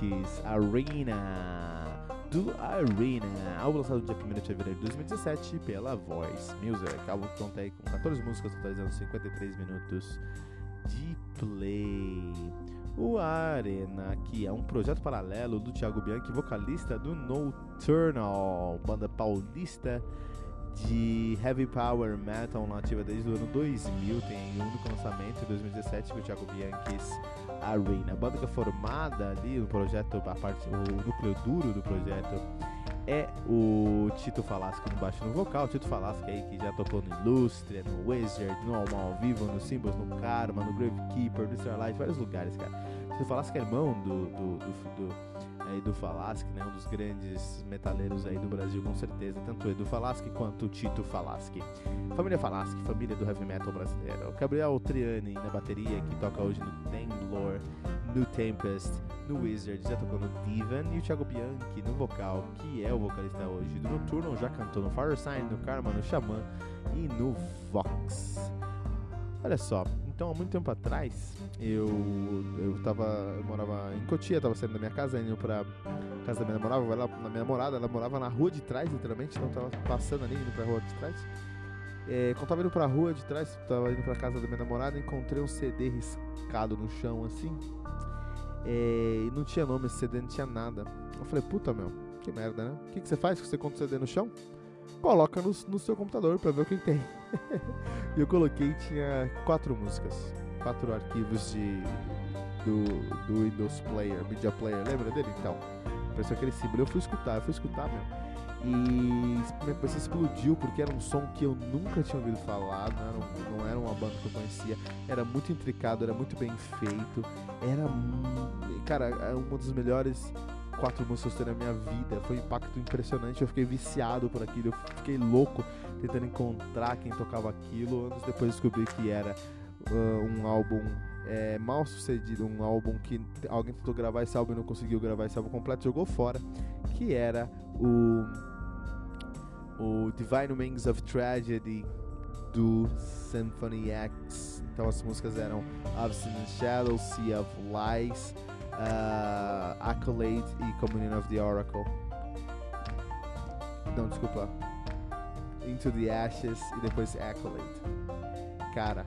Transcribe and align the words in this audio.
Bianchis 0.00 0.42
Arena. 0.44 1.86
Do 2.30 2.50
Arena, 2.60 3.58
álbum 3.60 3.78
lançado 3.78 4.00
no 4.00 4.06
dia 4.06 4.16
1 4.16 4.34
de 4.34 4.40
fevereiro 4.40 4.80
de 4.80 4.86
2017 4.86 5.58
pela 5.60 5.94
Voice 5.94 6.54
Music, 6.56 6.98
álbum 7.08 7.26
que 7.28 7.38
conta 7.38 7.60
aí 7.60 7.70
com 7.70 7.84
14 7.84 8.22
músicas, 8.22 8.54
totalizando 8.56 8.92
53 8.92 9.56
minutos 9.58 10.20
de 10.86 11.16
play. 11.38 12.32
O 12.98 13.18
Arena, 13.18 14.16
que 14.24 14.46
é 14.46 14.52
um 14.52 14.62
projeto 14.62 15.00
paralelo 15.02 15.60
do 15.60 15.72
Thiago 15.72 16.00
Bianchi, 16.00 16.32
vocalista 16.32 16.98
do 16.98 17.14
Nocturnal, 17.14 18.80
banda 18.84 19.08
paulista 19.08 20.02
de 20.84 21.38
heavy 21.42 21.66
power 21.66 22.16
metal 22.18 22.66
nativa 22.66 23.02
desde 23.02 23.28
o 23.28 23.34
ano 23.34 23.46
2000, 23.46 24.20
tem 24.22 24.38
um 24.58 24.62
único 24.62 24.88
lançamento 24.88 25.42
em 25.42 25.46
2017 25.46 26.12
com 26.12 26.18
o 26.18 26.22
Thiago 26.22 26.46
Bianchis 26.52 27.10
Arena. 27.62 28.12
A 28.12 28.16
banda 28.16 28.38
que 28.38 28.44
é 28.44 28.48
formada 28.48 29.30
ali 29.30 29.58
no 29.58 29.66
projeto, 29.66 30.16
a 30.16 30.34
parte, 30.34 30.68
o 30.68 31.06
núcleo 31.06 31.34
duro 31.44 31.72
do 31.72 31.82
projeto 31.82 32.40
é 33.06 33.28
o 33.48 34.10
Tito 34.16 34.42
Falaschi 34.42 34.82
no 34.92 35.00
baixo 35.00 35.24
no 35.24 35.32
vocal. 35.32 35.68
Tito 35.68 35.88
Falaschi 35.88 36.24
aí 36.24 36.42
que 36.50 36.58
já 36.58 36.72
tocou 36.72 37.02
no 37.02 37.16
Illustre, 37.20 37.82
no 37.82 38.10
Wizard, 38.10 38.66
no 38.66 38.74
Alma 38.74 39.00
ao 39.00 39.20
Vivo, 39.20 39.44
no 39.44 39.60
Symbols, 39.60 39.96
no 39.96 40.16
Karma, 40.16 40.64
no 40.64 40.72
Gravekeeper, 40.74 41.48
no 41.48 41.54
Starlight, 41.54 41.98
vários 41.98 42.18
lugares, 42.18 42.56
cara. 42.56 42.70
Tito 43.12 43.24
Falaschi 43.24 43.56
é 43.56 43.60
irmão 43.60 43.92
do, 44.02 44.26
do, 44.26 44.58
do, 44.58 45.08
do 45.08 45.55
aí 45.68 45.80
do 45.80 45.92
Falaschi, 45.92 46.46
né, 46.54 46.64
um 46.64 46.70
dos 46.70 46.86
grandes 46.86 47.64
metaleiros 47.68 48.26
aí 48.26 48.38
do 48.38 48.48
Brasil, 48.48 48.82
com 48.82 48.94
certeza, 48.94 49.40
tanto 49.44 49.68
Edu 49.68 49.84
Falaschi 49.84 50.28
quanto 50.30 50.68
Tito 50.68 51.02
Falaschi. 51.04 51.62
Família 52.16 52.38
Falaschi, 52.38 52.76
família 52.84 53.16
do 53.16 53.24
heavy 53.24 53.44
metal 53.44 53.72
brasileiro. 53.72 54.32
Gabriel 54.38 54.80
Triani 54.80 55.34
na 55.34 55.48
bateria, 55.50 56.00
que 56.00 56.14
toca 56.16 56.42
hoje 56.42 56.60
no 56.60 56.70
Tanglore, 56.90 57.60
no 58.14 58.24
Tempest, 58.26 58.92
no 59.28 59.40
Wizard, 59.42 59.82
já 59.82 59.96
tocou 59.96 60.18
no 60.18 60.28
Divan, 60.44 60.84
e 60.92 60.98
o 60.98 61.02
Thiago 61.02 61.24
Bianchi 61.24 61.82
no 61.84 61.94
vocal, 61.94 62.44
que 62.58 62.84
é 62.84 62.92
o 62.92 62.98
vocalista 62.98 63.44
hoje 63.46 63.78
do 63.80 63.88
Nocturno, 63.88 64.36
já 64.36 64.48
cantou 64.48 64.82
no 64.82 64.90
Firesign, 64.90 65.48
no 65.50 65.58
Karma, 65.58 65.90
no 65.90 66.02
Xamã 66.02 66.40
e 66.94 67.08
no 67.20 67.34
Vox. 67.72 68.50
Olha 69.42 69.58
só, 69.58 69.84
então 70.16 70.30
há 70.30 70.34
muito 70.34 70.48
tempo 70.48 70.70
atrás 70.70 71.36
eu 71.60 71.86
eu 72.58 72.82
tava 72.82 73.04
eu 73.36 73.44
morava 73.44 73.94
em 73.94 74.06
Cotia, 74.06 74.40
tava 74.40 74.54
saindo 74.54 74.72
da 74.72 74.78
minha 74.78 74.90
casa 74.90 75.20
indo 75.20 75.36
pra 75.36 75.62
casa 76.24 76.40
da 76.40 76.46
minha 76.46 76.58
namorada, 76.58 76.84
ela, 76.92 77.06
na 77.06 77.28
minha 77.28 77.40
namorada, 77.40 77.76
ela 77.76 77.86
morava 77.86 78.18
na 78.18 78.28
rua 78.28 78.50
de 78.50 78.62
trás, 78.62 78.90
literalmente, 78.90 79.38
então 79.38 79.50
tava 79.50 79.70
passando 79.86 80.24
ali 80.24 80.34
indo 80.34 80.52
pra 80.54 80.64
rua 80.64 80.80
de 80.80 80.94
trás. 80.94 81.14
É, 82.08 82.34
quando 82.34 82.48
tava 82.48 82.60
indo 82.62 82.70
pra 82.70 82.86
rua 82.86 83.12
de 83.12 83.24
trás, 83.26 83.58
tava 83.68 83.92
indo 83.92 84.02
pra 84.02 84.16
casa 84.16 84.40
da 84.40 84.46
minha 84.46 84.58
namorada, 84.58 84.98
encontrei 84.98 85.42
um 85.42 85.46
CD 85.46 85.90
riscado 85.90 86.76
no 86.76 86.88
chão 86.88 87.24
assim. 87.24 87.54
É, 88.64 89.26
e 89.26 89.30
não 89.34 89.44
tinha 89.44 89.66
nome, 89.66 89.86
esse 89.86 89.98
CD 89.98 90.20
não 90.20 90.28
tinha 90.28 90.46
nada. 90.46 90.84
Eu 91.18 91.24
falei, 91.26 91.42
puta 91.42 91.74
meu, 91.74 91.92
que 92.22 92.32
merda, 92.32 92.64
né? 92.64 92.78
O 92.88 92.90
que, 92.92 93.00
que 93.00 93.08
você 93.08 93.16
faz 93.16 93.40
com 93.40 93.46
você 93.46 93.56
encontra 93.56 93.76
o 93.76 93.88
CD 93.88 93.98
no 93.98 94.06
chão? 94.06 94.30
Coloca 95.02 95.42
no, 95.42 95.54
no 95.68 95.78
seu 95.78 95.94
computador 95.94 96.38
pra 96.38 96.50
ver 96.50 96.62
o 96.62 96.64
que 96.64 96.76
tem. 96.78 97.00
e 98.16 98.20
eu 98.20 98.26
coloquei 98.26 98.72
tinha 98.88 99.30
quatro 99.44 99.76
músicas, 99.76 100.32
quatro 100.62 100.92
arquivos 100.92 101.52
de 101.52 101.82
do, 102.64 102.84
do 103.26 103.44
Windows 103.44 103.80
Player, 103.80 104.24
Media 104.28 104.50
Player, 104.50 104.82
lembra 104.84 105.10
dele? 105.12 105.28
Então, 105.38 105.56
apareceu 106.10 106.36
aquele 106.36 106.52
símbolo. 106.52 106.82
Eu 106.82 106.86
fui 106.86 106.98
escutar, 106.98 107.36
eu 107.36 107.42
fui 107.42 107.52
escutar, 107.52 107.88
meu. 107.88 108.26
E 108.64 108.68
minha 108.68 109.74
cabeça 109.74 109.98
explodiu 109.98 110.56
porque 110.56 110.82
era 110.82 110.92
um 110.92 111.00
som 111.00 111.24
que 111.34 111.44
eu 111.44 111.54
nunca 111.54 112.02
tinha 112.02 112.18
ouvido 112.18 112.38
falar, 112.38 112.90
não 112.94 113.08
era, 113.08 113.16
um, 113.16 113.56
não 113.56 113.68
era 113.68 113.78
uma 113.78 113.94
banda 113.94 114.14
que 114.20 114.26
eu 114.26 114.32
conhecia, 114.32 114.76
era 115.08 115.24
muito 115.24 115.52
intricado, 115.52 116.02
era 116.02 116.12
muito 116.12 116.36
bem 116.36 116.50
feito, 116.56 117.24
era. 117.62 117.86
Cara, 118.84 119.08
é 119.08 119.34
uma 119.34 119.58
das 119.58 119.70
melhores 119.70 120.32
quatro 120.76 121.04
músicas 121.06 121.46
na 121.46 121.54
minha 121.54 121.72
vida. 121.72 122.20
Foi 122.26 122.36
um 122.36 122.40
impacto 122.40 122.78
impressionante. 122.78 123.42
Eu 123.42 123.48
fiquei 123.48 123.64
viciado 123.64 124.28
por 124.28 124.42
aquilo. 124.42 124.68
Eu 124.68 124.96
fiquei 124.96 125.18
louco 125.18 125.64
tentando 126.00 126.26
encontrar 126.26 126.96
quem 126.96 127.12
tocava 127.12 127.50
aquilo. 127.50 128.06
Anos 128.06 128.22
depois 128.22 128.52
descobri 128.52 128.84
que 128.84 129.10
era 129.10 129.34
uh, 129.90 130.40
um 130.40 130.46
álbum 130.46 130.80
é, 131.26 131.58
mal 131.58 131.84
sucedido, 131.84 132.46
um 132.46 132.62
álbum 132.62 132.98
que 132.98 133.20
alguém 133.48 133.74
tentou 133.74 133.92
gravar 133.92 134.22
esse 134.22 134.36
álbum 134.36 134.52
e 134.52 134.56
não 134.56 134.62
conseguiu 134.62 135.00
gravar 135.00 135.26
esse 135.26 135.36
álbum 135.36 135.50
completo, 135.50 135.84
jogou 135.84 136.06
fora, 136.06 136.40
que 136.94 137.12
era 137.12 137.50
o 137.74 138.24
o 139.78 140.10
Divine 140.12 140.58
Wings 140.58 140.86
of 140.86 141.02
Tragedy 141.02 141.84
do 142.52 142.88
Symphony 142.98 143.90
X. 143.90 144.62
Então 144.72 144.88
as 144.88 145.02
músicas 145.02 145.36
eram 145.36 145.62
Obstinate 146.02 146.50
Shadow, 146.52 146.98
Sea 146.98 147.40
of 147.40 147.50
Lies, 147.60 148.34
uh, 148.78 149.76
Accolade 149.80 150.44
e 150.60 150.72
Communion 150.80 151.18
of 151.18 151.28
the 151.28 151.42
Oracle. 151.42 151.84
Não, 153.96 154.08
desculpa. 154.08 154.48
Into 155.66 155.90
the 155.90 156.10
Ashes 156.10 156.60
e 156.76 156.80
depois 156.80 157.16
Accolade. 157.16 157.64
Cara, 158.74 159.06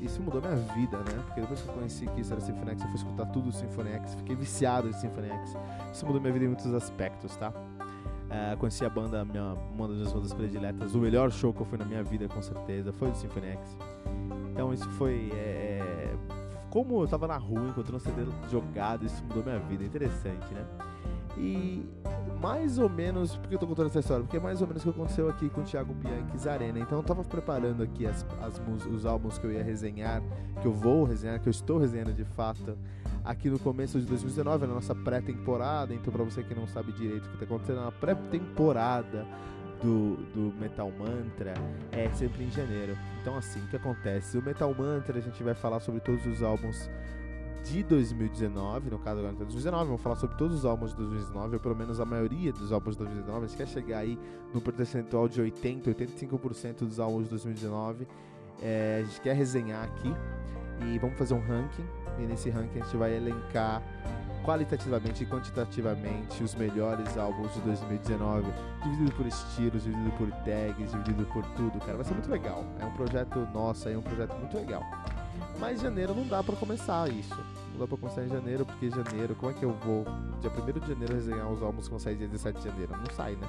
isso 0.00 0.20
mudou 0.22 0.40
minha 0.40 0.56
vida, 0.74 0.98
né? 0.98 1.22
Porque 1.26 1.40
depois 1.40 1.60
que 1.60 1.68
eu 1.68 1.74
conheci 1.74 2.06
que 2.06 2.20
isso 2.20 2.32
era 2.32 2.40
Symphony 2.40 2.70
X, 2.72 2.82
eu 2.82 2.88
fui 2.88 2.96
escutar 2.96 3.26
tudo 3.26 3.46
do 3.46 3.52
Symphony 3.52 3.90
X, 3.92 4.14
fiquei 4.14 4.36
viciado 4.36 4.88
em 4.88 4.92
Symphony 4.92 5.28
X. 5.28 5.56
Isso 5.92 6.06
mudou 6.06 6.20
minha 6.20 6.32
vida 6.32 6.44
em 6.44 6.48
muitos 6.48 6.72
aspectos, 6.74 7.36
tá? 7.36 7.50
Uh, 7.50 8.56
conheci 8.58 8.84
a 8.84 8.90
banda, 8.90 9.24
minha, 9.24 9.54
uma 9.72 9.86
das 9.86 9.96
minhas 9.96 10.12
bandas 10.12 10.34
prediletas. 10.34 10.94
O 10.94 10.98
melhor 10.98 11.30
show 11.30 11.52
que 11.52 11.60
eu 11.60 11.66
fui 11.66 11.78
na 11.78 11.84
minha 11.84 12.02
vida, 12.02 12.26
com 12.28 12.42
certeza, 12.42 12.92
foi 12.92 13.10
o 13.10 13.14
Symphony 13.14 13.48
X. 13.48 13.76
Então 14.52 14.72
isso 14.72 14.88
foi. 14.90 15.30
É, 15.32 15.75
é 15.75 15.75
como 16.76 17.02
eu 17.02 17.08
tava 17.08 17.26
na 17.26 17.38
rua, 17.38 17.70
encontrando 17.70 17.96
um 17.96 17.98
CD 17.98 18.26
jogado, 18.50 19.06
isso 19.06 19.24
mudou 19.24 19.42
minha 19.42 19.58
vida. 19.60 19.82
Interessante, 19.82 20.52
né? 20.52 20.62
E 21.38 21.82
mais 22.38 22.78
ou 22.78 22.86
menos, 22.86 23.34
por 23.34 23.48
que 23.48 23.54
eu 23.54 23.58
tô 23.58 23.66
contando 23.66 23.86
essa 23.86 24.00
história? 24.00 24.22
Porque 24.22 24.36
é 24.36 24.40
mais 24.40 24.60
ou 24.60 24.66
menos 24.66 24.82
o 24.82 24.92
que 24.92 25.00
aconteceu 25.00 25.26
aqui 25.26 25.48
com 25.48 25.62
o 25.62 25.64
Thiago 25.64 25.94
Bianchi 25.94 26.46
Arena. 26.46 26.78
Então 26.78 26.98
eu 26.98 27.02
tava 27.02 27.24
preparando 27.24 27.82
aqui 27.82 28.06
as, 28.06 28.26
as, 28.42 28.60
os 28.92 29.06
álbuns 29.06 29.38
que 29.38 29.46
eu 29.46 29.52
ia 29.52 29.62
resenhar, 29.62 30.22
que 30.60 30.66
eu 30.66 30.72
vou 30.72 31.04
resenhar, 31.04 31.40
que 31.40 31.48
eu 31.48 31.50
estou 31.50 31.78
resenhando 31.78 32.12
de 32.12 32.24
fato 32.24 32.76
aqui 33.24 33.48
no 33.48 33.58
começo 33.58 33.98
de 33.98 34.04
2019, 34.04 34.66
na 34.66 34.74
nossa 34.74 34.94
pré-temporada. 34.94 35.94
Então, 35.94 36.12
para 36.12 36.24
você 36.24 36.42
que 36.42 36.54
não 36.54 36.66
sabe 36.66 36.92
direito 36.92 37.24
o 37.24 37.28
que 37.28 37.34
está 37.36 37.46
acontecendo, 37.46 37.80
na 37.80 37.92
pré-temporada 37.92 39.26
do, 39.82 40.16
do 40.34 40.54
Metal 40.58 40.90
Mantra 40.98 41.54
é 41.92 42.08
sempre 42.10 42.44
em 42.44 42.50
janeiro. 42.50 42.96
Então, 43.20 43.36
assim, 43.36 43.60
o 43.60 43.68
que 43.68 43.76
acontece? 43.76 44.38
O 44.38 44.42
Metal 44.42 44.72
Mantra, 44.74 45.18
a 45.18 45.20
gente 45.20 45.42
vai 45.42 45.54
falar 45.54 45.80
sobre 45.80 46.00
todos 46.00 46.24
os 46.26 46.42
álbuns 46.42 46.88
de 47.64 47.82
2019, 47.82 48.90
no 48.90 48.98
caso 48.98 49.18
agora 49.18 49.32
de 49.32 49.40
2019, 49.40 49.86
vamos 49.86 50.00
falar 50.00 50.14
sobre 50.16 50.36
todos 50.36 50.58
os 50.58 50.64
álbuns 50.64 50.90
de 50.92 50.98
2019, 50.98 51.54
ou 51.54 51.60
pelo 51.60 51.74
menos 51.74 51.98
a 51.98 52.04
maioria 52.04 52.52
dos 52.52 52.72
álbuns 52.72 52.94
de 52.94 53.02
2019, 53.02 53.44
a 53.44 53.48
gente 53.48 53.56
quer 53.56 53.66
chegar 53.66 53.98
aí 53.98 54.16
no 54.54 54.60
percentual 54.60 55.28
de 55.28 55.40
80, 55.40 55.90
85% 55.90 56.78
dos 56.80 57.00
álbuns 57.00 57.24
de 57.24 57.30
2019, 57.30 58.06
é, 58.62 59.00
a 59.02 59.04
gente 59.04 59.20
quer 59.20 59.34
resenhar 59.34 59.82
aqui 59.82 60.14
e 60.82 60.98
vamos 60.98 61.16
fazer 61.18 61.34
um 61.34 61.40
ranking, 61.40 61.86
e 62.18 62.22
nesse 62.22 62.50
ranking 62.50 62.80
a 62.80 62.84
gente 62.84 62.96
vai 62.96 63.14
elencar 63.14 63.82
qualitativamente 64.44 65.24
e 65.24 65.26
quantitativamente 65.26 66.42
os 66.42 66.54
melhores 66.54 67.18
álbuns 67.18 67.52
de 67.54 67.60
2019, 67.62 68.46
dividido 68.82 69.12
por 69.12 69.26
estilos, 69.26 69.82
dividido 69.82 70.12
por 70.12 70.30
tags, 70.44 70.92
dividido 70.92 71.26
por 71.26 71.44
tudo, 71.56 71.78
cara. 71.80 71.96
Vai 71.96 72.04
ser 72.04 72.14
muito 72.14 72.30
legal. 72.30 72.64
É 72.78 72.84
um 72.84 72.92
projeto 72.92 73.40
nosso, 73.52 73.88
é 73.88 73.98
um 73.98 74.02
projeto 74.02 74.34
muito 74.36 74.56
legal. 74.56 74.82
Mas 75.58 75.80
janeiro 75.80 76.14
não 76.14 76.26
dá 76.26 76.42
para 76.42 76.56
começar 76.56 77.10
isso. 77.10 77.36
Não 77.72 77.80
dá 77.80 77.86
pra 77.86 77.96
começar 77.96 78.22
em 78.24 78.28
janeiro, 78.28 78.64
porque 78.64 78.90
janeiro, 78.90 79.34
como 79.34 79.52
é 79.52 79.54
que 79.54 79.64
eu 79.64 79.72
vou 79.72 80.04
dia 80.40 80.50
1 80.50 80.80
de 80.80 80.88
janeiro 80.88 81.14
resenhar 81.14 81.50
os 81.50 81.62
álbuns 81.62 81.84
que 81.84 81.90
vão 81.90 81.98
sair 81.98 82.16
dia 82.16 82.28
17 82.28 82.58
de 82.58 82.64
janeiro? 82.64 82.92
Não 82.96 83.14
sai, 83.14 83.34
né? 83.36 83.46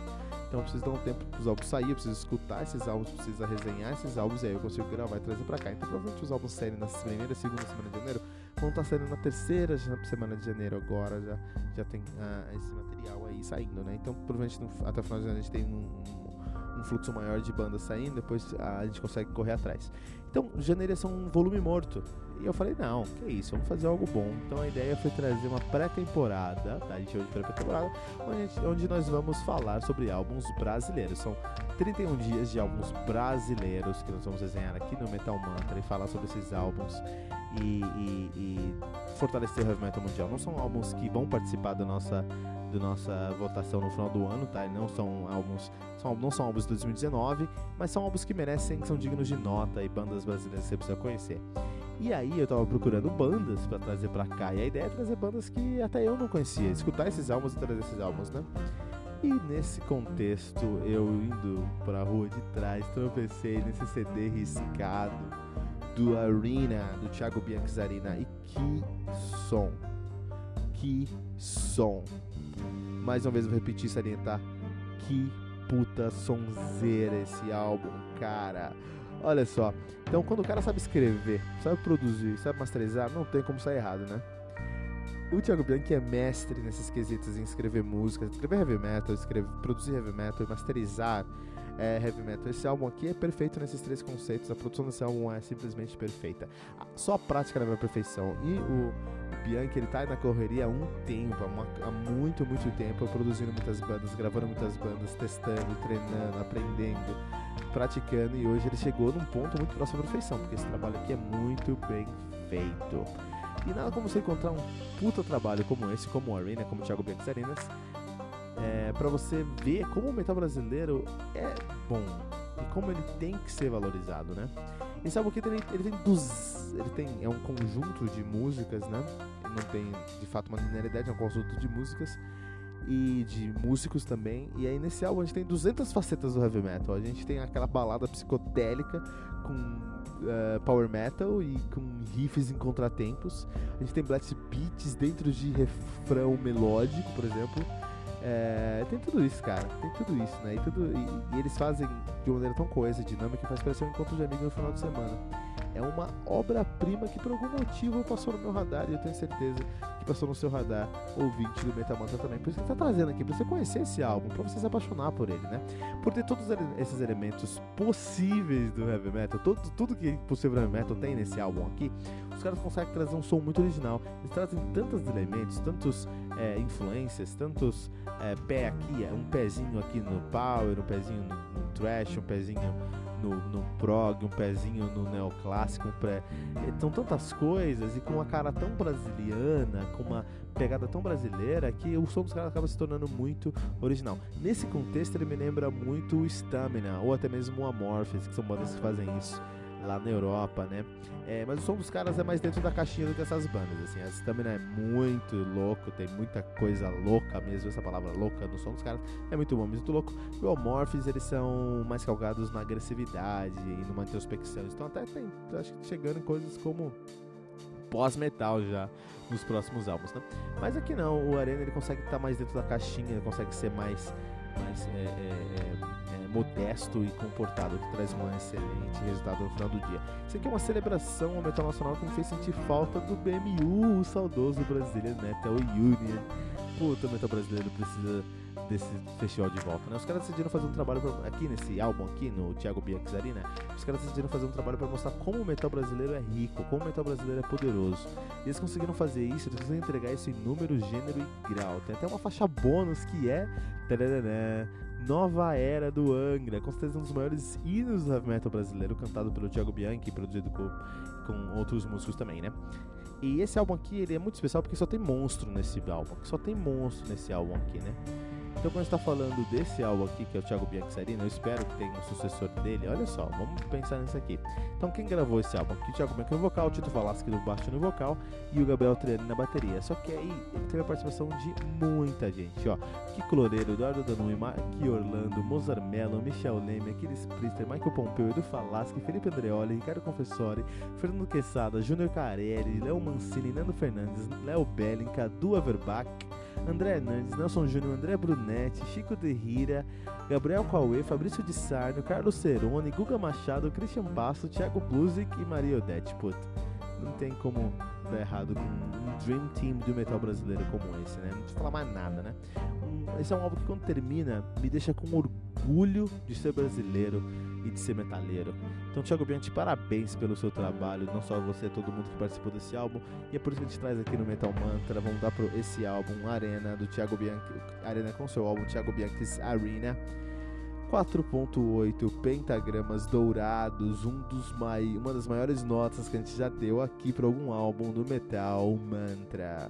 Então 0.47 0.61
eu 0.61 0.63
preciso 0.63 0.83
dar 0.83 0.91
um 0.91 0.97
tempo 0.97 1.25
pros 1.25 1.47
álbuns 1.47 1.67
sair, 1.67 1.89
eu 1.89 1.95
preciso 1.95 2.13
escutar 2.13 2.63
esses 2.63 2.87
álbuns, 2.87 3.09
preciso 3.11 3.45
resenhar 3.45 3.93
esses 3.93 4.17
álbuns 4.17 4.43
e 4.43 4.47
aí 4.47 4.53
eu 4.53 4.59
consigo 4.59 4.87
gravar 4.89 5.17
e 5.17 5.19
trazer 5.19 5.43
pra 5.43 5.57
cá. 5.57 5.71
Então 5.71 5.87
provavelmente 5.89 6.23
os 6.23 6.31
álbuns 6.31 6.53
saírem 6.53 6.79
na 6.79 6.87
primeira 6.87 7.31
e 7.31 7.35
segunda 7.35 7.61
semana 7.63 7.89
de 7.89 7.97
janeiro 7.97 8.21
vão 8.55 8.69
estar 8.69 8.83
tá 8.83 8.89
saindo 8.89 9.09
na 9.09 9.17
terceira 9.17 9.77
semana 9.77 10.35
de 10.35 10.45
janeiro 10.45 10.77
agora, 10.77 11.21
já, 11.21 11.37
já 11.75 11.83
tem 11.85 12.01
ah, 12.19 12.45
esse 12.55 12.71
material 12.71 13.25
aí 13.27 13.43
saindo, 13.43 13.83
né? 13.83 13.97
Então 14.01 14.13
provavelmente 14.13 14.59
no, 14.61 14.87
até 14.87 15.01
o 15.01 15.03
final 15.03 15.19
de 15.19 15.25
janeiro 15.25 15.39
a 15.39 15.41
gente 15.41 15.51
tem 15.51 15.65
um, 15.65 15.77
um, 15.77 16.26
um 16.77 16.83
fluxo 16.83 17.11
maior 17.13 17.41
de 17.41 17.51
bandas 17.51 17.81
saindo, 17.81 18.15
depois 18.15 18.55
a 18.59 18.85
gente 18.85 19.01
consegue 19.01 19.31
correr 19.31 19.53
atrás. 19.53 19.91
Então 20.29 20.49
janeiro 20.59 20.91
ia 20.91 20.95
ser 20.95 21.07
um 21.07 21.29
volume 21.29 21.59
morto. 21.59 22.03
E 22.39 22.45
eu 22.45 22.53
falei, 22.53 22.75
não, 22.77 23.03
que 23.03 23.31
isso, 23.31 23.51
vamos 23.51 23.67
fazer 23.67 23.87
algo 23.87 24.05
bom. 24.05 24.31
Então 24.45 24.61
a 24.61 24.67
ideia 24.67 24.95
foi 24.95 25.09
trazer 25.11 25.47
uma 25.47 25.59
pré-temporada, 25.59 26.79
tá? 26.87 26.93
A 26.93 26.99
gente 26.99 27.17
hoje 27.17 27.27
pré-temporada, 27.33 27.91
onde, 28.27 28.67
onde 28.67 28.87
nós 28.87 29.09
vamos 29.09 29.41
falar 29.41 29.81
sobre 29.81 30.11
álbuns 30.11 30.45
brasileiros. 30.59 31.17
São 31.17 31.35
31 31.79 32.15
dias 32.17 32.51
de 32.51 32.59
álbuns 32.59 32.91
brasileiros 33.07 34.03
que 34.03 34.11
nós 34.11 34.23
vamos 34.23 34.39
desenhar 34.39 34.75
aqui 34.75 34.95
no 35.01 35.09
Metal 35.09 35.37
Mantra 35.39 35.79
e 35.79 35.81
falar 35.81 36.05
sobre 36.05 36.27
esses 36.27 36.53
álbuns 36.53 36.93
e, 37.59 37.81
e, 37.81 38.31
e 38.35 38.75
fortalecer 39.17 39.65
o 39.65 39.69
heavy 39.69 39.83
metal 39.83 40.03
mundial. 40.03 40.27
Não 40.29 40.37
são 40.37 40.59
álbuns 40.59 40.93
que 40.93 41.09
vão 41.09 41.27
participar 41.27 41.73
da 41.73 41.85
nossa 41.85 42.23
da 42.71 42.79
nossa 42.79 43.31
votação 43.37 43.81
no 43.81 43.89
final 43.91 44.09
do 44.09 44.25
ano, 44.25 44.45
tá? 44.47 44.67
Não 44.67 44.87
são 44.87 45.27
álbuns, 45.29 45.71
são, 45.97 46.15
não 46.15 46.31
são 46.31 46.45
álbuns 46.45 46.63
de 46.63 46.69
2019, 46.69 47.47
mas 47.77 47.91
são 47.91 48.03
álbuns 48.03 48.25
que 48.25 48.33
merecem, 48.33 48.79
que 48.79 48.87
são 48.87 48.97
dignos 48.97 49.27
de 49.27 49.35
nota 49.35 49.83
e 49.83 49.89
bandas 49.89 50.25
brasileiras 50.25 50.63
que 50.63 50.69
você 50.69 50.77
precisa 50.77 50.97
conhecer. 50.97 51.41
E 51.99 52.13
aí 52.13 52.39
eu 52.39 52.45
tava 52.45 52.65
procurando 52.65 53.09
bandas 53.09 53.65
para 53.65 53.79
trazer 53.79 54.09
para 54.09 54.25
cá, 54.25 54.53
e 54.53 54.61
a 54.61 54.65
ideia 54.65 54.83
é 54.83 54.89
trazer 54.89 55.15
bandas 55.15 55.49
que 55.49 55.81
até 55.81 56.07
eu 56.07 56.17
não 56.17 56.27
conhecia, 56.27 56.69
escutar 56.69 57.07
esses 57.07 57.31
álbuns 57.31 57.53
e 57.53 57.59
trazer 57.59 57.79
esses 57.79 57.99
álbuns, 57.99 58.29
né? 58.29 58.43
E 59.23 59.33
nesse 59.33 59.81
contexto, 59.81 60.63
eu 60.85 61.07
indo 61.07 61.67
pra 61.83 62.03
rua 62.03 62.29
de 62.29 62.39
trás, 62.53 62.87
tropecei 62.89 63.57
nesse 63.63 63.85
CD 63.87 64.29
riscado 64.29 65.15
do 65.95 66.15
Arena, 66.15 66.83
do 67.01 67.09
Thiago 67.09 67.41
Bianchizarina. 67.41 68.15
E 68.15 68.27
que 68.45 68.83
som! 69.49 69.71
Que 70.77 71.07
som! 71.37 72.03
Mais 73.03 73.25
uma 73.25 73.31
vez 73.31 73.45
eu 73.45 73.51
vou 73.51 73.59
repetir 73.59 73.87
e 73.87 73.89
salientar. 73.89 74.39
Que 74.99 75.31
puta 75.67 76.11
sonzeira 76.11 77.15
esse 77.21 77.51
álbum, 77.51 77.89
cara! 78.19 78.73
Olha 79.23 79.45
só. 79.45 79.73
Então, 80.07 80.21
quando 80.21 80.41
o 80.41 80.47
cara 80.47 80.61
sabe 80.61 80.77
escrever, 80.77 81.41
sabe 81.63 81.77
produzir, 81.77 82.37
sabe 82.37 82.59
masterizar, 82.59 83.11
não 83.11 83.25
tem 83.25 83.41
como 83.41 83.59
sair 83.59 83.77
errado, 83.77 84.01
né? 84.01 84.21
O 85.31 85.41
Thiago 85.41 85.63
Bianchi 85.63 85.95
é 85.95 85.99
mestre 85.99 86.61
nesses 86.61 86.89
quesitos 86.89 87.37
em 87.37 87.43
escrever 87.43 87.83
músicas, 87.83 88.31
escrever 88.31 88.59
heavy 88.59 88.77
metal, 88.77 89.13
escrever, 89.13 89.49
produzir 89.61 89.95
heavy 89.95 90.13
metal 90.13 90.45
e 90.45 90.49
masterizar 90.49 91.25
é, 91.77 91.99
heavy 92.03 92.21
metal. 92.21 92.47
Esse 92.49 92.67
álbum 92.67 92.87
aqui 92.87 93.07
é 93.07 93.13
perfeito 93.13 93.59
nesses 93.59 93.81
três 93.81 94.01
conceitos. 94.01 94.49
A 94.51 94.55
produção 94.55 94.85
desse 94.85 95.03
álbum 95.03 95.31
é 95.31 95.39
simplesmente 95.41 95.95
perfeita. 95.95 96.47
Só 96.95 97.13
a 97.13 97.19
prática 97.19 97.59
leva 97.59 97.73
à 97.73 97.77
perfeição. 97.77 98.35
E 98.43 98.59
o 98.59 98.93
Bianchi, 99.43 99.79
ele 99.79 99.87
tá 99.87 100.05
na 100.05 100.17
correria 100.17 100.65
há 100.65 100.67
um 100.67 100.87
tempo, 101.05 101.37
há, 101.41 101.47
uma, 101.47 101.67
há 101.81 101.91
muito, 101.91 102.45
muito 102.45 102.75
tempo, 102.77 103.07
produzindo 103.07 103.51
muitas 103.51 103.79
bandas, 103.79 104.13
gravando 104.15 104.47
muitas 104.47 104.75
bandas, 104.77 105.13
testando, 105.15 105.75
treinando, 105.81 106.39
aprendendo 106.39 107.15
praticando 107.73 108.35
e 108.35 108.47
hoje 108.47 108.67
ele 108.67 108.77
chegou 108.77 109.11
num 109.13 109.25
ponto 109.25 109.57
muito 109.57 109.75
próximo 109.75 109.99
à 109.99 110.03
perfeição, 110.03 110.39
porque 110.39 110.55
esse 110.55 110.65
trabalho 110.65 110.95
aqui 110.97 111.13
é 111.13 111.15
muito 111.15 111.77
bem 111.87 112.07
feito. 112.49 113.05
E 113.65 113.69
nada 113.69 113.91
como 113.91 114.07
você 114.07 114.19
encontrar 114.19 114.51
um 114.51 114.57
puta 114.99 115.23
trabalho 115.23 115.63
como 115.65 115.91
esse, 115.91 116.07
como 116.07 116.31
o 116.31 116.37
Arena, 116.37 116.63
como 116.63 116.81
o 116.81 116.85
Thiago 116.85 117.03
Bianchi 117.03 117.29
Arenas, 117.29 117.69
é, 118.57 118.91
para 118.93 119.07
você 119.07 119.45
ver 119.63 119.87
como 119.89 120.09
o 120.09 120.13
metal 120.13 120.35
brasileiro 120.35 121.03
é 121.35 121.53
bom 121.87 122.03
e 122.61 122.73
como 122.73 122.91
ele 122.91 123.03
tem 123.19 123.37
que 123.37 123.51
ser 123.51 123.69
valorizado, 123.69 124.33
né? 124.33 124.49
Esse 125.05 125.17
álbum 125.17 125.29
aqui 125.29 125.39
ele, 125.45 125.59
ele 125.71 125.83
tem 125.83 126.03
dos, 126.03 126.73
ele 126.73 126.89
tem 126.89 127.07
é 127.21 127.29
um 127.29 127.39
conjunto 127.39 128.05
de 128.05 128.23
músicas, 128.23 128.81
né? 128.89 129.03
Ele 129.45 129.53
não 129.53 129.63
tem 129.71 129.85
de 130.19 130.25
fato 130.25 130.49
uma 130.49 130.59
linearidade, 130.59 131.09
é 131.09 131.13
um 131.13 131.17
conjunto 131.17 131.59
de 131.59 131.67
músicas 131.67 132.17
e 132.87 133.25
de 133.27 133.53
músicos 133.63 134.03
também. 134.03 134.49
E 134.57 134.65
aí 134.65 134.79
nesse 134.79 135.05
álbum 135.05 135.21
a 135.21 135.25
gente 135.25 135.33
tem 135.33 135.45
200 135.45 135.91
facetas 135.93 136.33
do 136.33 136.41
heavy 136.41 136.61
metal. 136.61 136.95
A 136.95 136.99
gente 136.99 137.25
tem 137.25 137.39
aquela 137.39 137.67
balada 137.67 138.07
psicodélica 138.07 138.99
com 139.43 139.53
uh, 139.53 140.59
power 140.65 140.89
metal 140.89 141.41
e 141.43 141.59
com 141.73 141.81
riffs 142.15 142.49
em 142.49 142.55
contratempos. 142.55 143.47
A 143.75 143.79
gente 143.79 143.93
tem 143.93 144.03
blast 144.03 144.35
beats 144.49 144.95
dentro 144.95 145.31
de 145.31 145.51
refrão 145.51 146.37
melódico, 146.37 147.11
por 147.13 147.25
exemplo. 147.25 147.63
É, 148.21 148.85
tem 148.89 148.99
tudo 148.99 149.23
isso, 149.23 149.41
cara. 149.43 149.67
Tem 149.81 149.91
tudo 149.93 150.23
isso, 150.23 150.37
né? 150.43 150.55
E, 150.55 150.59
tudo, 150.59 150.91
e, 150.91 151.35
e 151.35 151.39
eles 151.39 151.57
fazem 151.57 151.87
de 152.23 152.29
uma 152.29 152.35
maneira 152.35 152.55
tão 152.55 152.67
coesa, 152.67 153.03
dinâmica, 153.03 153.37
que 153.37 153.47
faz 153.47 153.61
parecer 153.61 153.85
um 153.85 153.89
encontro 153.89 154.15
de 154.15 154.23
amigos 154.23 154.43
no 154.43 154.51
final 154.51 154.71
de 154.71 154.79
semana 154.79 155.46
é 155.77 155.81
uma 155.81 156.07
obra-prima 156.25 157.07
que 157.07 157.19
por 157.19 157.31
algum 157.31 157.49
motivo 157.49 158.03
passou 158.03 158.33
no 158.33 158.39
meu 158.39 158.51
radar 158.51 158.89
e 158.89 158.93
eu 158.93 158.99
tenho 158.99 159.13
certeza 159.13 159.59
que 159.99 160.05
passou 160.05 160.27
no 160.27 160.35
seu 160.35 160.49
radar, 160.49 160.89
ouvinte 161.15 161.65
do 161.65 161.75
Metamantra 161.75 162.17
também. 162.17 162.39
Por 162.39 162.49
isso 162.49 162.59
que 162.59 162.65
ele 162.65 162.75
tá 162.75 162.85
trazendo 162.85 163.11
aqui, 163.11 163.23
pra 163.23 163.35
você 163.35 163.45
conhecer 163.45 163.81
esse 163.81 164.01
álbum, 164.01 164.29
pra 164.29 164.43
você 164.43 164.59
se 164.59 164.65
apaixonar 164.65 165.11
por 165.11 165.29
ele, 165.29 165.45
né? 165.47 165.61
Por 166.03 166.13
ter 166.13 166.23
todos 166.25 166.45
esses 166.77 166.99
elementos 166.99 167.61
possíveis 167.75 168.71
do 168.71 168.89
heavy 168.89 169.11
metal, 169.11 169.39
tudo 169.39 169.95
que 169.95 170.17
possível 170.27 170.59
heavy 170.59 170.71
metal 170.71 170.95
tem 170.95 171.15
nesse 171.15 171.39
álbum 171.39 171.67
aqui, 171.67 171.91
os 172.35 172.41
caras 172.41 172.59
conseguem 172.59 172.93
trazer 172.93 173.15
um 173.15 173.21
som 173.21 173.39
muito 173.39 173.61
original. 173.61 174.01
Eles 174.19 174.31
trazem 174.31 174.59
tantos 174.73 175.05
elementos, 175.07 175.59
tantos 175.59 176.07
é, 176.37 176.57
influências, 176.57 177.35
tantos 177.35 177.91
é, 178.21 178.35
pé 178.47 178.67
aqui, 178.67 179.07
um 179.11 179.23
pezinho 179.29 179.79
aqui 179.79 179.99
no 179.99 180.21
power, 180.31 180.79
um 180.79 180.83
pezinho 180.83 181.23
no, 181.23 181.35
no 181.35 181.67
trash, 181.73 182.17
um 182.17 182.21
pezinho 182.21 182.73
no, 183.21 183.35
no 183.49 183.63
prog, 183.77 184.23
um 184.25 184.29
pezinho 184.29 184.85
no 184.85 185.09
neoclássico, 185.09 185.87
um 185.87 185.91
pré... 185.91 186.23
são 186.79 186.89
tantas 186.89 187.33
coisas 187.33 187.95
e 187.95 187.99
com 187.99 188.15
uma 188.15 188.25
cara 188.25 188.51
tão 188.51 188.69
brasiliana, 188.69 189.85
com 189.95 190.03
uma 190.03 190.25
pegada 190.53 190.87
tão 190.87 191.01
brasileira 191.01 191.71
que 191.71 191.95
o 191.97 192.07
som 192.07 192.23
dos 192.23 192.33
caras 192.33 192.49
acaba 192.49 192.67
se 192.67 192.77
tornando 192.77 193.07
muito 193.07 193.53
original. 193.79 194.17
Nesse 194.41 194.65
contexto 194.65 195.15
ele 195.15 195.25
me 195.25 195.35
lembra 195.35 195.69
muito 195.69 196.17
o 196.17 196.25
Stamina 196.25 196.99
ou 196.99 197.13
até 197.13 197.29
mesmo 197.29 197.61
o 197.61 197.67
Amorphis, 197.67 198.27
que 198.27 198.33
são 198.33 198.43
bandas 198.43 198.73
que 198.73 198.81
fazem 198.81 199.17
isso 199.17 199.41
lá 199.87 199.99
na 199.99 200.09
Europa, 200.09 200.65
né? 200.65 200.85
É, 201.27 201.45
mas 201.45 201.59
o 201.59 201.61
som 201.61 201.75
dos 201.75 201.89
caras 201.89 202.17
é 202.19 202.23
mais 202.23 202.39
dentro 202.39 202.61
da 202.61 202.71
caixinha 202.71 203.07
do 203.07 203.13
que 203.13 203.21
essas 203.21 203.45
bandas, 203.47 203.81
assim. 203.83 204.01
A 204.01 204.07
Stamina 204.07 204.51
é 204.51 204.59
muito 204.59 205.35
louco, 205.35 205.91
tem 205.91 206.07
muita 206.09 206.41
coisa 206.41 206.89
louca 206.89 207.41
mesmo, 207.41 207.69
essa 207.69 207.81
palavra 207.81 208.11
louca 208.11 208.47
no 208.47 208.57
som 208.59 208.71
dos 208.71 208.83
caras 208.83 209.01
é 209.31 209.35
muito 209.35 209.55
bom, 209.55 209.67
muito 209.67 209.91
louco. 209.91 210.13
E 210.41 210.45
o 210.45 210.49
Amorphis, 210.49 211.07
eles 211.07 211.23
são 211.23 211.83
mais 211.87 212.05
calcados 212.05 212.51
na 212.51 212.61
agressividade 212.61 213.59
e 213.59 213.85
numa 213.87 214.03
introspecção. 214.03 214.63
Então 214.65 214.87
até 214.87 215.03
tem, 215.05 215.25
acho 215.59 215.73
que 215.73 215.85
chegando 215.85 216.19
em 216.19 216.21
coisas 216.23 216.57
como 216.57 216.91
pós-metal 217.89 218.61
já 218.61 218.89
nos 219.29 219.43
próximos 219.43 219.89
álbuns, 219.89 220.13
né? 220.13 220.21
Mas 220.59 220.77
aqui 220.77 220.95
não, 220.95 221.29
o 221.29 221.37
Arena 221.37 221.61
ele 221.61 221.71
consegue 221.71 222.01
estar 222.01 222.19
mais 222.19 222.37
dentro 222.37 222.53
da 222.53 222.63
caixinha, 222.63 223.11
ele 223.11 223.21
consegue 223.21 223.53
ser 223.53 223.71
mais, 223.71 224.13
mais 224.59 224.87
é, 224.87 224.89
é, 224.89 226.23
é 226.23 226.27
modesto 226.29 227.03
e 227.03 227.07
comportado, 227.11 227.77
que 227.77 227.91
traz 227.91 228.13
um 228.13 228.35
excelente 228.35 228.99
resultado 229.05 229.43
no 229.43 229.49
final 229.51 229.69
do 229.69 229.79
dia. 229.87 229.99
Isso 230.27 230.37
aqui 230.37 230.47
é 230.47 230.49
uma 230.49 230.59
celebração 230.59 231.35
ao 231.35 231.41
metal 231.41 231.65
nacional 231.65 231.95
que 231.95 232.05
me 232.05 232.11
fez 232.11 232.27
sentir 232.27 232.53
falta 232.67 232.99
do 232.99 233.15
BMU, 233.15 233.99
o 233.99 234.03
saudoso 234.03 234.59
Brazilian 234.61 235.15
Metal 235.21 235.53
Union. 235.75 236.21
Puta, 236.77 237.07
o 237.07 237.11
metal 237.11 237.29
brasileiro 237.29 237.69
precisa 237.71 238.23
desse 238.69 238.89
festival 239.19 239.49
de 239.49 239.59
volta, 239.61 239.89
né? 239.89 239.95
Os 239.95 240.05
caras 240.05 240.23
decidiram 240.23 240.49
fazer 240.49 240.65
um 240.65 240.71
trabalho 240.71 241.01
pra, 241.01 241.27
aqui 241.27 241.47
nesse 241.47 241.79
álbum 241.79 242.05
aqui 242.05 242.29
no 242.29 242.53
Thiago 242.55 242.81
Bianchi 242.81 243.31
né? 243.33 243.43
Os 243.75 243.83
caras 243.83 244.01
decidiram 244.01 244.27
fazer 244.27 244.45
um 244.45 244.51
trabalho 244.51 244.77
para 244.77 244.87
mostrar 244.87 245.11
como 245.11 245.41
o 245.41 245.45
metal 245.45 245.69
brasileiro 245.69 246.13
é 246.13 246.19
rico, 246.19 246.63
como 246.65 246.83
o 246.83 246.85
metal 246.85 247.03
brasileiro 247.03 247.39
é 247.43 247.47
poderoso. 247.47 248.07
E 248.41 248.47
eles 248.47 248.59
conseguiram 248.59 248.93
fazer 248.93 249.25
isso, 249.25 249.49
eles 249.49 249.59
conseguiram 249.59 249.87
entregar 249.87 250.11
isso 250.11 250.29
em 250.29 250.33
número, 250.33 250.79
gênero 250.79 251.19
e 251.49 251.53
grau. 251.53 251.81
Tem 251.85 251.95
até 251.95 252.07
uma 252.07 252.19
faixa 252.19 252.47
bônus 252.47 253.05
que 253.05 253.29
é 253.29 253.47
Nova 255.07 255.55
Era 255.55 255.89
do 255.89 256.13
Angra, 256.13 256.59
com 256.59 256.71
certeza 256.71 256.99
um 256.99 257.01
dos 257.01 257.13
maiores 257.13 257.57
hinos 257.63 258.03
do 258.03 258.13
heavy 258.13 258.27
metal 258.27 258.51
brasileiro, 258.51 258.95
cantado 258.95 259.31
pelo 259.31 259.47
Thiago 259.47 259.71
Bianchi, 259.71 260.11
produzido 260.11 260.49
com, 260.49 260.69
com 261.25 261.57
outros 261.57 261.85
músicos 261.85 262.15
também, 262.15 262.41
né? 262.41 262.51
E 263.21 263.41
esse 263.41 263.57
álbum 263.57 263.73
aqui 263.73 263.99
ele 263.99 264.13
é 264.13 264.19
muito 264.19 264.35
especial 264.35 264.61
porque 264.61 264.75
só 264.75 264.85
tem 264.85 264.99
monstro 264.99 265.49
nesse 265.49 265.81
álbum, 265.89 266.15
só 266.23 266.37
tem 266.37 266.53
monstro 266.53 267.07
nesse 267.09 267.33
álbum 267.33 267.55
aqui, 267.55 267.79
né? 267.79 267.93
Então 268.59 268.71
quando 268.71 268.85
está 268.85 268.97
falando 268.97 269.49
desse 269.49 269.83
álbum 269.83 270.05
aqui, 270.05 270.25
que 270.25 270.37
é 270.37 270.39
o 270.39 270.43
Thiago 270.43 270.65
Bianchi 270.65 271.05
eu 271.07 271.27
espero 271.27 271.63
que 271.63 271.75
tenha 271.77 271.91
um 271.91 272.01
sucessor 272.03 272.49
dele. 272.63 272.87
Olha 272.87 273.05
só, 273.05 273.25
vamos 273.25 273.61
pensar 273.69 273.99
nisso 273.99 274.17
aqui. 274.17 274.39
Então 274.75 274.89
quem 274.91 275.05
gravou 275.05 275.39
esse 275.39 275.55
álbum 275.55 275.73
aqui? 275.73 275.91
O 275.91 275.93
Thiago 275.93 276.13
Bianchi 276.15 276.33
no 276.33 276.39
vocal, 276.39 276.67
o 276.67 276.71
Tito 276.71 276.89
Valasque 276.89 277.29
no 277.29 277.39
baixo 277.45 277.69
no 277.71 277.79
vocal 277.79 278.17
e 278.51 278.61
o 278.61 278.65
Gabriel 278.65 278.95
Triani 278.95 279.23
na 279.27 279.35
bateria. 279.35 279.81
Só 279.81 279.93
que 279.95 280.11
aí 280.11 280.31
ele 280.53 280.65
teve 280.65 280.79
a 280.79 280.83
participação 280.83 281.29
de 281.29 281.53
muita 281.85 282.31
gente, 282.31 282.67
ó. 282.67 282.77
Kiko 283.13 283.35
Loureiro, 283.35 283.73
Eduardo 283.73 284.03
Danui, 284.03 284.35
Mark 284.35 284.57
Orlando, 284.81 285.43
Mozart 285.43 285.81
Mello, 285.81 286.21
Michel 286.21 286.55
Leme, 286.55 286.91
Aquiles 286.91 287.25
Priester, 287.25 287.67
Michael 287.67 287.91
Pompeu, 287.91 288.29
Edu 288.29 288.41
Falaschi, 288.41 288.99
Felipe 289.01 289.29
Andreoli, 289.29 289.75
Ricardo 289.75 290.01
Confessori, 290.01 290.65
Fernando 290.97 291.27
Quesada, 291.27 291.81
Júnior 291.81 292.09
Carelli, 292.09 292.79
Léo 292.79 292.99
Mancini, 292.99 293.51
Nando 293.51 293.73
Fernandes, 293.73 294.27
Léo 294.43 294.65
Belling, 294.65 295.05
Cadu 295.05 295.55
Averbach, 295.55 296.07
André 296.67 296.97
Hernandes, 296.97 297.37
Nelson 297.37 297.67
Júnior, 297.67 297.93
André 297.93 298.17
Brunetti, 298.17 298.85
Chico 298.87 299.15
de 299.15 299.31
Rira, 299.31 299.85
Gabriel 300.29 300.63
Cauê, 300.65 301.01
Fabrício 301.01 301.41
de 301.41 301.53
Sarno, 301.53 302.03
Carlos 302.03 302.35
Cerone, 302.35 302.91
Guga 302.91 303.17
Machado, 303.17 303.71
Christian 303.71 304.03
Passo, 304.03 304.49
Thiago 304.49 304.79
Blusic 304.79 305.29
e 305.41 305.45
Maria 305.45 305.77
Odete. 305.77 306.13
Puta, 306.15 306.37
não 307.01 307.13
tem 307.13 307.31
como 307.35 307.73
dar 308.11 308.19
errado 308.19 308.53
com 308.53 308.59
um 308.59 309.17
Dream 309.25 309.47
Team 309.55 309.77
do 309.77 309.95
metal 309.95 310.19
brasileiro 310.19 310.65
como 310.65 310.83
esse, 311.01 311.17
né? 311.19 311.29
Não 311.31 311.37
precisa 311.37 311.57
falar 311.57 311.71
mais 311.71 311.93
nada, 311.93 312.21
né? 312.21 312.35
Esse 313.19 313.33
é 313.33 313.37
um 313.37 313.41
álbum 313.41 313.55
que 313.55 313.65
quando 313.65 313.81
termina 313.85 314.43
me 314.61 314.69
deixa 314.69 314.93
com 314.93 315.07
orgulho 315.15 316.09
de 316.25 316.35
ser 316.35 316.51
brasileiro 316.51 317.23
e 317.67 317.71
de 317.71 317.79
ser 317.79 317.95
metaleiro. 317.95 318.53
Então, 318.91 319.03
Thiago 319.03 319.25
Bianchi, 319.25 319.51
parabéns 319.51 320.15
pelo 320.15 320.35
seu 320.35 320.49
trabalho, 320.49 321.05
não 321.13 321.21
só 321.21 321.39
você, 321.39 321.69
todo 321.69 321.91
mundo 321.91 322.09
que 322.09 322.17
participou 322.17 322.51
desse 322.51 322.75
álbum. 322.75 322.99
E 323.31 323.35
é 323.35 323.39
por 323.39 323.51
isso 323.51 323.61
que 323.61 323.67
a 323.67 323.69
gente 323.69 323.79
traz 323.79 323.99
aqui 323.99 324.17
no 324.17 324.25
Metal 324.25 324.53
Mantra. 324.53 324.99
Vamos 324.99 325.21
dar 325.21 325.31
pro 325.31 325.45
esse 325.57 325.85
álbum, 325.85 326.27
Arena, 326.27 326.75
do 326.75 326.87
Thiago 326.87 327.17
Bianchi, 327.17 327.53
Arena 327.83 328.11
com 328.13 328.27
seu 328.27 328.47
álbum 328.47 328.65
Thiago 328.65 328.91
Bianchi's 328.91 329.39
Arena. 329.39 329.97
4.8 330.91 332.21
pentagramas 332.21 333.05
dourados, 333.07 334.05
um 334.05 334.21
dos 334.29 334.57
mai... 334.57 334.85
uma 334.85 335.13
das 335.13 335.27
maiores 335.27 335.61
notas 335.61 336.07
que 336.07 336.15
a 336.15 336.19
gente 336.19 336.35
já 336.35 336.47
deu 336.47 336.81
aqui 336.81 337.11
para 337.11 337.25
algum 337.25 337.51
álbum 337.51 337.91
do 337.91 338.05
Metal 338.07 338.73
Mantra. 338.77 339.69